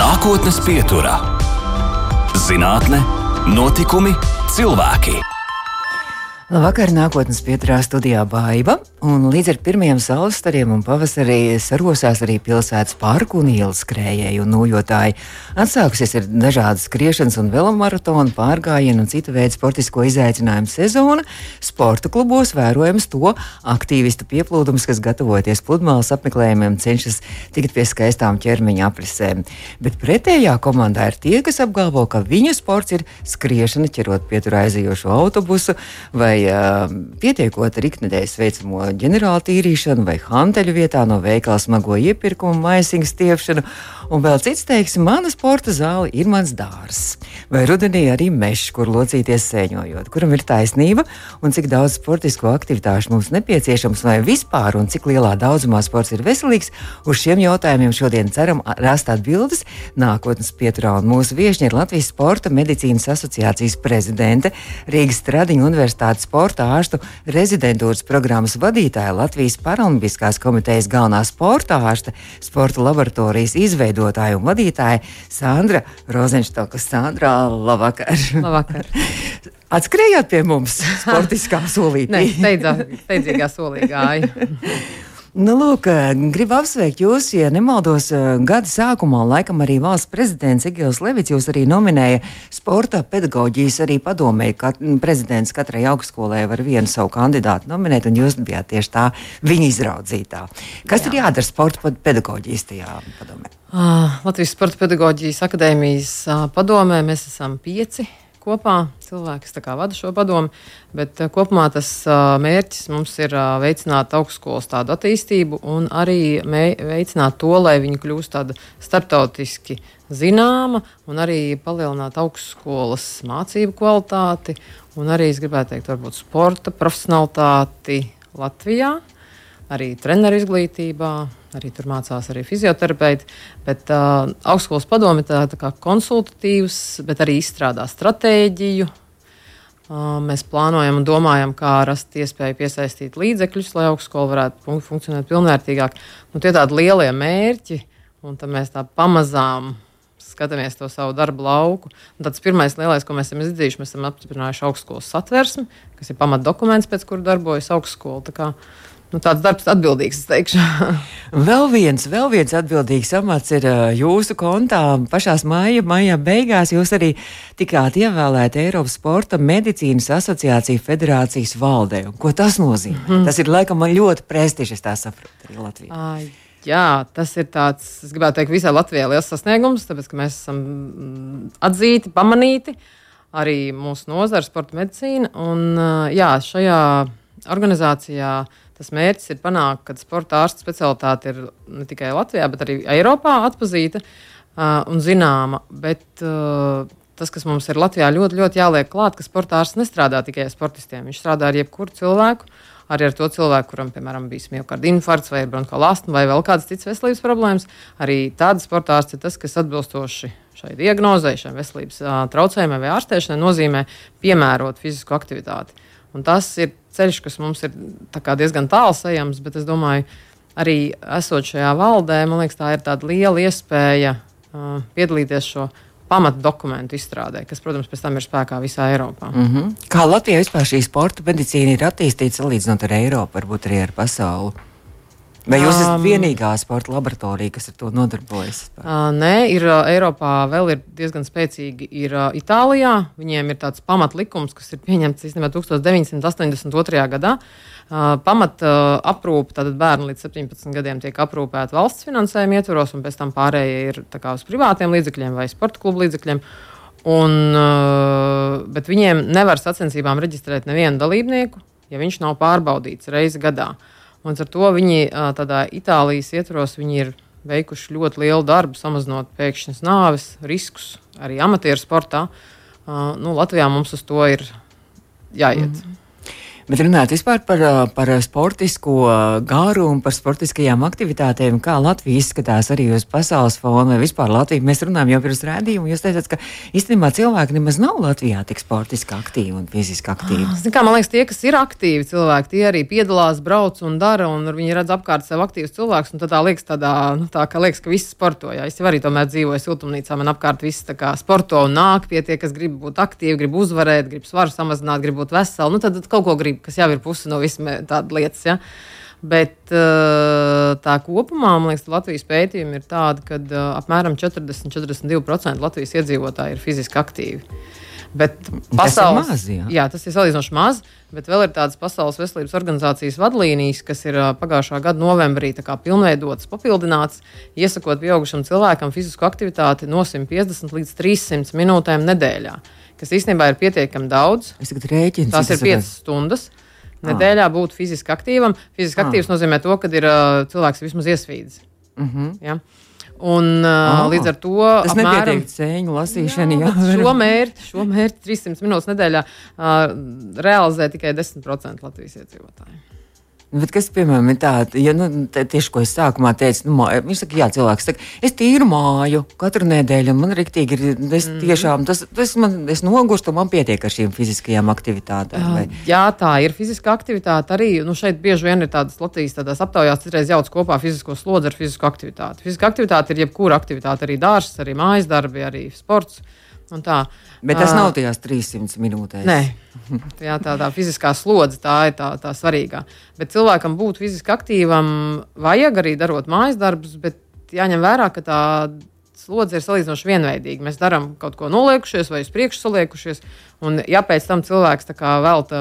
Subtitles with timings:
[0.00, 1.18] Nākotnes pieturā-
[2.46, 3.02] zinātne,
[3.52, 4.14] notikumi,
[4.48, 5.18] cilvēki.
[6.48, 12.36] Labvakar, nākotnes pieturā studijā Baiva, un līdz ar pirmajiem saules stariem un pavasarī sarosās arī
[12.44, 15.16] pilsētas parku un ielas skrējēji un nojotāji.
[15.60, 21.24] Atsākusies ir dažādas skriešanas un velomaratonu pārgājienu un citu veidu sportisko izaicinājumu sezona.
[21.64, 23.32] Sporta klubos vērojams to
[23.64, 27.20] aktīvistu pieplūdums, kas gatavoties pludmales apmeklējumiem, cenšas
[27.56, 29.44] tikt pie skaistām ķermeņa aprisēm.
[29.80, 35.12] Bet pretējā komandā ir tie, kas apgalvo, ka viņu sports ir skriešana, ķerot pieturā aizejošo
[35.14, 35.76] autobusu
[36.12, 36.84] vai uh,
[37.22, 43.64] pietiekot ar iknedēļas veicamo ģenerāla tīrīšanu, vai hanteļu vietā no veikala smago iepirkumu, maisiņu stiepšanu.
[44.10, 47.12] Un vēl cits teiks, mana sporta zāle ir mans dārzs.
[47.46, 51.04] Vai rudenī arī mežs, kur locīties sēņojot, kuram ir taisnība
[51.46, 56.24] un cik daudz sportisko aktivitāšu mums nepieciešams, vai vispār un cik lielā daudzumā sports ir
[56.26, 56.72] veselīgs.
[57.06, 59.62] Uz šiem jautājumiem šodien ceram rast atbildes
[59.94, 60.96] nākotnes pieturā.
[60.98, 64.50] Un mūsu viesiņa ir Latvijas Sporta medicīnas asociācijas prezidente,
[64.90, 66.98] Rīgas Stradiņa Universitātes sporta ārstu
[67.30, 75.00] rezidentūras programmas vadītāja, Latvijas Paralimpiskās komitejas galvenā sporta ārste, sporta laboratorijas izveidotāja izveidotāja un vadītāja
[75.28, 76.78] Sandra Rozenštoka.
[76.78, 78.16] Sandra, labvakar!
[78.34, 78.88] labvakar.
[79.76, 82.32] Atskrējāt pie mums sportiskā solītī?
[82.42, 82.56] Nē,
[83.04, 84.30] steidzīgā solī gāja.
[85.30, 85.86] Nu, lūk,
[86.34, 88.08] gribu apsveikt jūs, ja nemaldos,
[88.42, 92.18] gada sākumā, laikam arī valsts prezidents Igils Levits jūs arī nominēja
[92.50, 98.40] sporta pedagoģijas arī padomē, ka prezidents katrai augstskolē var vienu savu kandidātu nominēt, un jūs
[98.42, 99.04] bijāt tieši tā
[99.46, 100.40] viņa izraudzītā.
[100.90, 101.12] Kas Jā.
[101.12, 103.52] ir jādara sporta pedagoģijas tajā padomē?
[103.70, 108.08] Uh, Latvijas Sporta pedagoģijas akadēmijas uh, padomē mēs esam pieci
[108.40, 108.76] kopā.
[109.04, 110.50] Cilvēks vada šo padomu,
[110.96, 116.40] bet uh, kopumā tas uh, mērķis mums ir uh, veicināt augstskolas tādu attīstību un arī
[116.44, 119.78] veicināt to, lai viņi kļūst tāda starptautiski
[120.10, 124.56] zināma un arī palielināt augstskolas mācību kvalitāti
[124.98, 128.02] un arī, es gribētu teikt, varbūt sporta profesionalitāti
[128.38, 128.96] Latvijā,
[129.70, 131.12] arī treneru izglītībā
[131.58, 133.26] Arī tur mācās arī fizioterapeiti.
[133.66, 138.86] Bet uh, augstskolas padome tā, tā kā konsultatīvs, bet arī izstrādā stratēģiju.
[139.90, 145.98] Uh, mēs plānojam un domājam, kā rast iespēju piesaistīt līdzekļus, lai augstskola varētu funkcionēt pilnvērtīgāk.
[146.30, 147.80] Nu, tie ir tādi lielie mērķi,
[148.22, 149.74] un tad mēs tā pamazām
[150.22, 151.90] skatāmies to savu darbu lauku.
[151.90, 155.66] Un tāds pirmais lielais, ko mēs esam izdarījuši, mēs esam apstiprinājuši augstskolas satversmi,
[155.98, 158.22] kas ir pamatdokuments, pēc kura darbojas augstskola
[159.12, 160.60] nu, tāds darbs atbildīgs, es teikšu.
[161.50, 163.66] vēl viens, vēl viens atbildīgs amats ir
[163.98, 164.82] jūsu kontā.
[165.10, 167.14] Pašā māja, maijā beigās jūs arī
[167.60, 172.04] tikāt ievēlēti Eiropas Sporta medicīnas asociāciju federācijas valdē.
[172.20, 173.02] Ko tas nozīmē?
[173.08, 173.26] Mm.
[173.28, 176.06] Tas ir laikam ļoti prestižs, tā saprotu, arī Latvijā.
[176.14, 176.30] Ai.
[176.68, 180.58] Jā, tas ir tāds, es gribētu teikt, visai Latvijai liels sasniegums, tāpēc, ka mēs esam
[180.60, 182.74] mm, atzīti, pamanīti
[183.32, 185.30] arī mūsu nozara, sporta medicīna.
[185.40, 185.78] Un,
[186.12, 186.80] jā, šajā
[187.48, 188.32] organizācijā
[188.80, 193.42] Tas mērķis ir panākt, ka sporta ārsta specialitāte ir ne tikai Latvijā, bet arī Eiropā
[193.50, 195.60] atpazīta uh, un zināma.
[195.68, 196.88] Bet, uh,
[197.20, 200.54] tas, kas mums ir Latvijā ļoti, ļoti jāliek klāt, ka sporta ārsts nestrādā tikai ar
[200.54, 201.04] sportistiem.
[201.10, 202.48] Viņš strādā ar jebkuru cilvēku,
[202.88, 206.72] arī ar to cilvēku, kuram, piemēram, bija miocarda infarkts vai bronhāla astma vai vēl kādas
[206.72, 207.68] citas veselības problēmas.
[208.00, 212.00] Arī tāda sporta ārsts ir tas, kas atbilstoši šai diagnozei, šai veselības
[212.32, 213.86] traucējumiem vai ārstēšanai nozīmē
[214.24, 215.76] piemērot fizisku aktivitāti.
[216.16, 217.74] Un tas ir ceļš, kas mums ir
[218.40, 220.06] diezgan tāls ejams, bet es domāju,
[220.58, 225.68] arī esot šajā valdē, man liekas, tā ir tāda liela iespēja uh, piedalīties šo
[226.10, 229.30] pamatu dokumentu izstrādē, kas, protams, pēc tam ir spēkā visā Eiropā.
[229.30, 229.74] Mm -hmm.
[229.88, 234.69] Kā Latvijā vispār šī sporta medicīna ir attīstīta salīdzinot ar Eiropu, varbūt arī ar pasauli?
[235.48, 238.66] Vai jūs esat um, vienīgā sporta laboratorija, kas ar to nodarbojas?
[238.76, 241.86] Uh, nē, ir uh, Eiropā vēl ir diezgan spēcīgi.
[242.02, 242.92] Ir uh, Itālijā.
[243.20, 247.04] Viņiem ir tāds pamatlikums, kas ir pieņemts īstenībā 1982.
[247.14, 247.36] gadā.
[247.90, 253.04] Uh, pamat uh, aprūpe, tātad bērni līdz 17 gadiem tiek aprūpēti valsts finansējuma ietvaros, un
[253.06, 256.42] pēc tam pārējie ir kā, uz privātiem līdzekļiem vai sporta klubu līdzekļiem.
[257.10, 263.70] Un, uh, bet viņiem nevar sacensībām reģistrēt nevienu dalībnieku, ja viņš nav pārbaudīts reizi gadā.
[263.72, 265.08] Uh, Un ar to viņi
[265.38, 267.14] tādā Itālijas ietvaros ir
[267.48, 272.26] veikuši ļoti lielu darbu, samazinot pēkšņas nāves riskus arī amatieru sportā.
[272.86, 274.44] Nu, Latvijā mums uz to ir
[275.32, 275.72] jāiet.
[275.72, 275.99] Mm.
[276.70, 277.62] Bet runājot vispār par,
[277.96, 278.92] par sportisko
[279.42, 284.62] gāru un par sportiskajām aktivitātēm, kā Latvija izskatās arī uz pasaules fona vai vispār Latviju.
[284.68, 286.38] Mēs runājam jau pirms rādījuma, jūs teicāt, ka
[286.78, 290.46] īstenībā cilvēki nemaz nav Latvijā tik sportiski aktīvi un fiziski aktīvi.
[290.46, 294.30] Ah, kā, man liekas, tie, kas ir aktīvi cilvēki, tie arī piedalās, brauc un dara,
[294.30, 297.82] un viņi redz apkārt sev aktīvus cilvēkus, tad tā liekas tādā, nu, tā, ka liekas,
[297.82, 298.54] ka visi sporto.
[298.54, 298.68] Jā.
[298.70, 302.38] Es jau arī tomēr dzīvoju siltumnīcā, man apkārt viss kā sporto un nāk pie tie,
[302.38, 305.74] kas grib būt aktīvi, grib uzvarēt, grib svaru samazināt, grib būt veseli.
[305.74, 308.46] Nu, tad, tad kaut ko grib kas jau ir puse no visām tādas lietas.
[308.46, 308.58] Ja?
[309.20, 315.92] Bet eh, tā kopumā, man liekas, Latvijas pētījumi ir tādi, ka eh, apmēram 40-42% Latvijas
[316.00, 317.60] iedzīvotāji ir fiziski aktīvi.
[318.16, 318.40] Bet
[318.74, 319.74] pasaules, tas ir maz, jā.
[319.76, 320.80] jā, tas ir salīdzinoši maz,
[321.14, 326.48] bet vēl ir tādas Pasaules veselības organizācijas vadlīnijas, kas ir eh, pagājušā gada novembrī pilnveidotas,
[326.50, 327.20] papildinātas,
[327.60, 332.56] iesakot pieaugušam cilvēkam fizisku aktivitāti no 150 līdz 300 minūtēm nedēļā
[333.00, 334.54] kas īstenībā ir pietiekami daudz.
[334.60, 335.32] Es tagad rēķinu.
[335.32, 336.50] Tās ir 5 stundas.
[337.06, 338.54] Nedēļā būt fiziski aktīvam.
[338.76, 341.62] Fiziski aktīvs nozīmē to, ka ir uh, cilvēks vismaz iesvīdis.
[341.96, 342.30] Mm -hmm.
[342.44, 342.58] ja?
[343.20, 346.56] Un, uh, oh, līdz ar to tas apmēram sēņu lasīšana.
[346.56, 349.82] Jā, jā, šo mērķi, šo mērķi 300 minūtes nedēļā uh,
[350.46, 352.80] realizē tikai 10% Latvijas iedzīvotāju.
[353.50, 357.22] Bet kas, piemēram, ir tāds, ja, nu, tieši ko es sākumā teicu, nu, māja, viņš
[357.24, 360.84] saka, jā, cilvēks saka, es tīru māju katru nedēļu, un man rīktīgi ir,
[361.18, 361.40] es mm.
[361.42, 365.48] tiešām, tas, tas man, es nogurstu, man pietiek ar šīm fiziskajām aktivitātēm.
[365.56, 365.64] Vai?
[365.88, 370.04] Jā, tā ir fiziska aktivitāte arī, nu, šeit bieži vien ir tādas Latvijas tādās aptaujās,
[370.04, 372.46] citreiz jauc kopā fizisko slodzi ar fizisko aktivitāti.
[372.46, 376.22] Fiziska aktivitāte ir jebkura aktivitāte, arī dārsts, arī mājas darbi, arī sports.
[377.42, 379.26] Bet tas nav tajās 300 minūtēs.
[379.26, 379.40] Nē,
[380.22, 382.84] jā, tā, tā fiziskā slodze tā ir tā, tā svarīgā.
[383.20, 384.92] Bet cilvēkam būt fiziski aktīvam,
[385.40, 387.18] vajag arī darot mājas darbus, bet
[387.56, 388.40] jāņem vērā, ka tā
[389.20, 390.64] slodze ir salīdzinoši vienveidīga.
[390.64, 393.22] Mēs darām kaut ko noliekušies vai uz priekšu saliekušies.
[393.60, 395.60] Un, ja pēc tam cilvēks velta,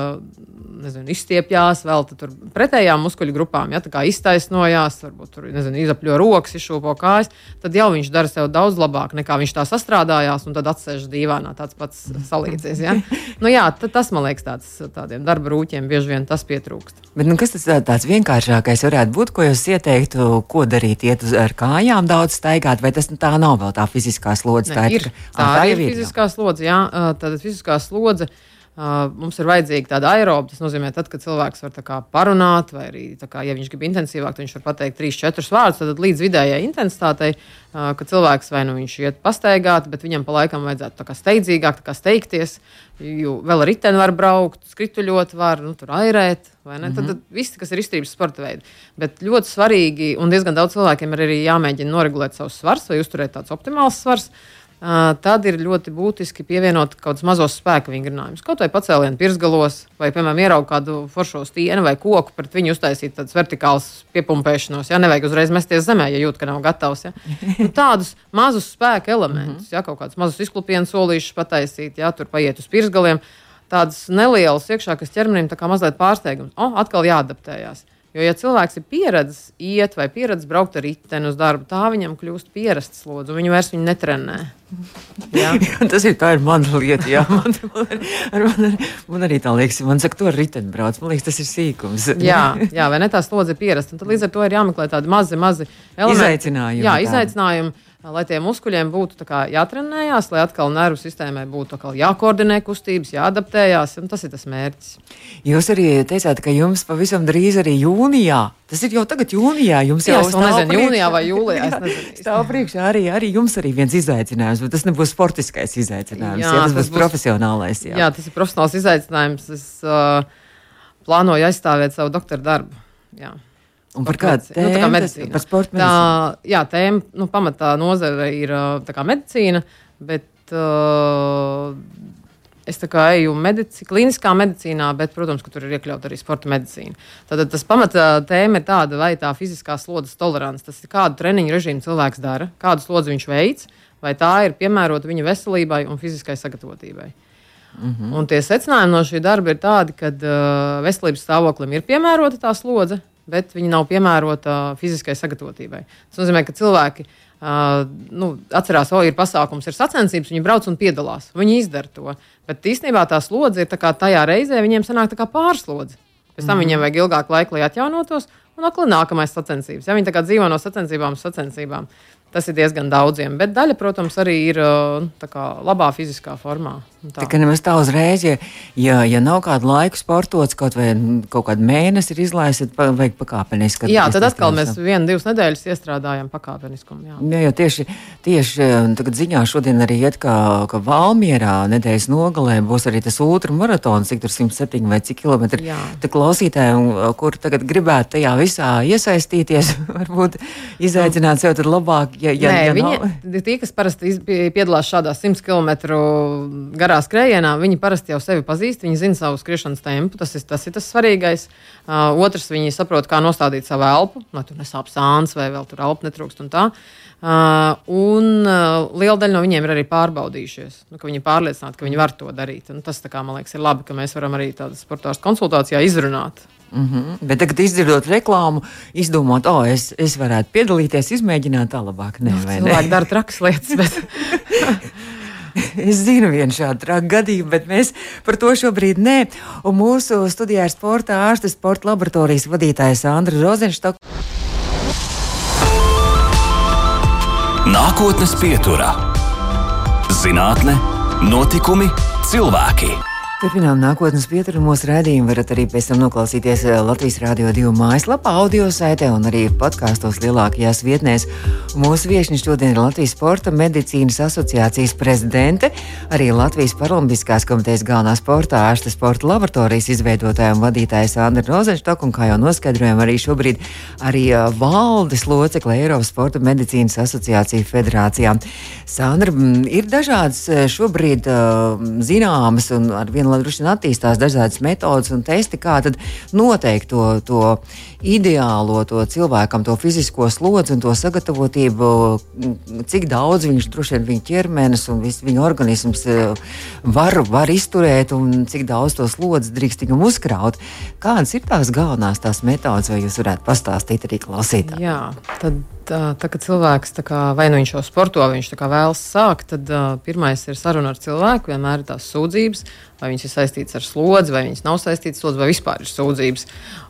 [0.79, 6.55] nezinu, izstiepjās, velta pretējām muskuļu grupām, ja tā kā iztaisnojās, varbūt tur, nezinu, izapļo rokas,
[6.59, 7.31] izšūpo kājas,
[7.63, 11.51] tad jau viņš dara sev daudz labāk nekā viņš tā sastrādājās un tad atsēž dīvainā,
[11.57, 12.83] tāds pats salīdzies.
[12.85, 12.95] Ja?
[13.43, 17.09] nu, jā, tas man liekas, tāds, tādiem darba rūķiem bieži vien tas pietrūkst.
[17.19, 21.03] Bet, nu, kas tas tāds vienkāršākais varētu būt, ko jūs ieteiktu, ko darīt?
[21.09, 24.71] Iet uz ar kājām daudz staigāt, vai tas tā nav vēl tā fiziskā slodze?
[24.71, 26.77] Ne, tā ir, ir, tā, tā ir fiziskā slodze, jā,
[27.19, 28.29] tāda fiziskā slodze.
[28.79, 30.47] Uh, mums ir vajadzīga tāda aeroba.
[30.47, 34.37] Tas nozīmē, tad, kad cilvēks var kā, parunāt, vai arī, kā, ja viņš grib intensīvāk,
[34.37, 35.81] tad viņš var pateikt trīs, četrus vārdus.
[35.81, 40.37] Tad līdz vidējai intensitātei, uh, ka cilvēks vai nu viņš iet pastaigāt, bet viņam pa
[40.37, 42.59] laikam vajadzētu kā, steidzīgāk kā steigties.
[43.03, 46.47] Jo vēl ar riteni var braukt, skrituļot, var nu, tur airēt.
[46.63, 46.95] Mm -hmm.
[46.95, 48.63] tad, tad viss, kas ir izturības sporta veidi.
[48.95, 53.33] Bet ļoti svarīgi, un diezgan daudz cilvēkiem ir arī jāmēģina noregulēt savus svars vai uzturēt
[53.35, 54.29] tāds optimāls svars.
[54.29, 58.43] Uh, tad ir ļoti būtiski pievienot kaut kādus mazus spēku vingrinājumus.
[58.45, 63.17] Kaut vai pacēlienu pirsgalos, vai, piemēram, ieraugt kādu foršo stieni vai koku, pret viņu uztaisīt
[63.17, 64.93] tādas vertikālas piepumpēšanos.
[64.93, 67.09] Ja nevajag uzreiz mesties zemē, ja jūt, ka nav gatavs.
[67.09, 67.13] Ja?
[67.59, 72.63] Nu, tādus mazus spēku elementus, ja kaut kādus mazus izklupienu solīšus pataisīt, ja tur paiet
[72.63, 73.19] uz pirsgaliem.
[73.69, 76.55] Tādas nelielas iekšā, kas ķermenim tā kā mazliet pārsteigums.
[76.57, 77.83] O, atkal jāadaptējās.
[78.09, 82.15] Jo, ja cilvēks ir pieredzējis iet vai pieredzējis braukt ar riteni uz darbu, tā viņam
[82.17, 84.37] kļūst pierasts slodzi, un viņu vairs viņu netrenē.
[85.33, 85.51] Jā.
[85.91, 87.05] Tas ir tā ir mana lieta.
[87.09, 87.21] Jā.
[87.29, 88.75] Man, man, man,
[89.09, 90.97] man arī tā liekas, man saka, to ar riteni brauc.
[91.01, 92.05] Man liekas, tas ir sīkums.
[92.29, 92.41] jā,
[92.73, 93.97] jā, vai ne tā slodze ir pierasta.
[93.97, 95.65] Tad līdz ar to ir jāmeklē tādi mazi, mazi
[95.97, 96.19] elementi.
[96.19, 96.85] Izaicinājumi.
[96.85, 97.73] Jā, izaicinājumi.
[97.73, 103.97] Tādi lai tiem muskuļiem būtu jātrenējās, lai atkal nervu sistēmai būtu jākoordinē kustības, jāadaptējās.
[104.07, 104.93] Tas ir tas mērķis.
[105.47, 108.39] Jūs arī teicāt, ka jums pavisam drīz arī jūnijā.
[108.71, 109.81] Tas ir jau tagad, jūnijā.
[109.89, 111.67] Jums jau ir nezinu, jūnijā vai jūlijā.
[112.21, 116.45] Stāv priekšā arī, arī jums arī viens izaicinājums, bet tas nebūs sportiskais izaicinājums.
[116.45, 117.83] Jā, jā, tas, tas būs profesionālais.
[117.89, 117.99] Jā.
[117.99, 119.51] jā, tas ir profesionāls izaicinājums.
[119.57, 120.23] Es uh,
[121.09, 122.79] plānoju aizstāvēt savu doktora darbu.
[123.19, 123.35] Jā.
[123.97, 124.67] Un par kādu tēmu?
[124.67, 125.31] Nu, tā kā medicīna.
[125.33, 125.89] Par sporta medicīnu.
[125.89, 128.53] Tā, jā, tēma, nu, pamatā nozare ir
[128.93, 129.63] kā medicīna,
[130.11, 131.73] bet uh,
[132.69, 136.93] es kā eju medici, kliniskā medicīnā, bet, protams, ka tur ir iekļauta arī sporta medicīna.
[137.29, 141.55] Tad tas pamatā tēma ir tāda, vai tā fiziskā slodzes tolerants, tas ir kādu treniņu
[141.55, 143.69] režīmu cilvēks dara, kādu slodzi viņš veids,
[144.05, 147.09] vai tā ir piemērota viņa veselībai un fiziskai sagatavotībai.
[147.79, 148.13] Mm -hmm.
[148.17, 152.53] Un tie secinājumi no šī darba ir tādi, ka uh, veselības stāvoklim ir piemērota tā
[152.53, 155.85] slodze, bet viņi nav piemērota fiziskai sagatavotībai.
[156.09, 160.67] Tas nozīmē, ka cilvēki uh, nu, atcerās, ka oh, ir pasākums, ir sacensības, viņi brauc
[160.69, 161.31] un piedalās.
[161.37, 162.13] Viņi izdara to.
[162.49, 165.99] Bet īstenībā tā slodze ir tā tajā reizē, viņiem sanāk pārslodze.
[166.35, 166.63] Pēc tam mm.
[166.63, 169.87] viņiem vajag ilgāku laiku, lai atjaunotos, un atkal nākamais sacensības.
[169.87, 171.89] Ja viņi dzīvo no sacensībām uz sacensībām.
[172.29, 174.59] Tas ir diezgan daudziem, bet daļa, protams, arī ir
[175.23, 176.75] kā, labā fiziskā formā.
[176.99, 177.21] Tā.
[177.21, 178.33] tā kā nemaz tā uzreiz, ja,
[178.75, 180.89] ja, ja nav kādu laiku sportots, kaut vai
[181.31, 183.87] kaut kādu mēnesi ir izlaists, tad vajag pakāpeniski.
[183.87, 187.07] Jā, tad atkal mēs vienu, divas nedēļas iestrādājam pakāpeniskumu.
[187.07, 187.85] Jā, jā jo tieši,
[188.27, 188.67] tieši
[188.99, 190.33] tagad ziņā šodien arī iet, ka,
[190.67, 195.71] ka Valmierā nedēļas nogalē būs arī tas ultramaratons, cik tur 107 vai cik kilometri.
[196.03, 200.35] Tā klausītājiem, kur tagad gribētu tajā visā iesaistīties, varbūt
[200.83, 203.39] izaicināt sev tad labāk, ja, ja, Nē, ja viņi, nav.
[203.47, 205.71] Tie, kas parasti piedalās šādā 100 km
[206.75, 210.17] garā garā skrējienā viņi parasti jau sevi pazīst, viņi zina savu skriešanas tempu.
[210.19, 211.45] Tas ir tas, ir tas svarīgais.
[211.85, 215.83] Uh, otrs, viņi saprot, kā nostādīt savu elpu, lai tur nesāp sāns vai vēl tur
[215.85, 216.41] elpu netrūkst.
[216.45, 216.69] Un tā.
[217.19, 221.79] Uh, un uh, liela daļa no viņiem ir arī pārbaudījušies, nu, ka viņi ir pārliecināti,
[221.79, 222.71] ka viņi var to darīt.
[222.73, 226.39] Un tas, kā, man liekas, ir labi, ka mēs varam arī tādas sportāžas konsultācijā izrunāt.
[226.71, 227.17] Mm -hmm.
[227.25, 228.61] Bet tagad, izdzirdot reklāmu,
[228.93, 232.19] izdomāt, o, oh, es, es varētu piedalīties, izmēģināt tā labāk.
[232.19, 233.75] Nē, nu, cilvēki dara trakas lietas.
[233.75, 233.99] Bet...
[235.81, 237.93] es zinu vienu šādu traku gadījumu, bet mēs
[238.25, 239.17] par to šobrīd nē.
[239.67, 243.97] Un mūsu studijā ir sporta ārste, sporta laboratorijas vadītājs Andra Rozenštoka.
[247.69, 248.95] Nākotnes pieturā-
[250.23, 250.73] zinātne,
[251.21, 251.91] notikumi,
[252.31, 253.08] cilvēki.
[253.39, 254.59] Turpinām nākotnes pieturu.
[254.59, 259.23] Mūsu rādījumu varat arī pēc tam noklausīties eh, Latvijas Rādio 2 mājaslapā, audio saitē un
[259.29, 261.23] arī podkāstos lielākajās vietnēs.
[261.79, 265.69] Mūsu viesiņš šodien ir Latvijas Sporta medicīnas asociācijas prezidente,
[266.11, 272.11] arī Latvijas Paralimpiskās komitejas galvenā sporta ārsta sporta laboratorijas izveidotāja un vadītāja Sandra Rozenštok, un
[272.11, 273.63] kā jau noskaidrojām, arī šobrīd
[274.03, 278.35] arī uh, valdes locekle Eiropas Sporta medicīnas asociācija federācijā.
[278.83, 279.31] Sandra,
[279.71, 280.43] ir dažādas
[280.75, 285.79] šobrīd uh, zināmas un ar vienu un droši vien attīstās dažādas metodas un testi, kā
[286.35, 287.43] noteikt to, to
[288.01, 291.89] ideālo to cilvēkam, to fizisko slodzi un to sagatavotību,
[292.89, 296.19] cik daudz viņš droši vien viņa ķermenis un viss viņa organisms e,
[296.83, 300.59] var, var izturēt un cik daudz to slodzi drīkst viņam uzkraut.
[301.03, 304.83] Kādas ir tās galvenās tās metodas, vai jūs varētu pastāstīt arī klausītājiem?
[304.83, 305.01] Jā,
[305.41, 305.59] tad
[305.89, 309.95] tā, ka cilvēks kā, vai nu viņš jau sporto, vai viņš vēlas sākt, tad uh,
[310.05, 311.51] pirmais ir saruna ar cilvēku.
[311.53, 312.63] Vienmēr ir tās sūdzības,
[313.01, 315.91] vai viņas ir saistītas ar slodzi, vai viņas nav saistītas ar slodzi, vai vispār ir
[315.91, 316.45] sūdzības.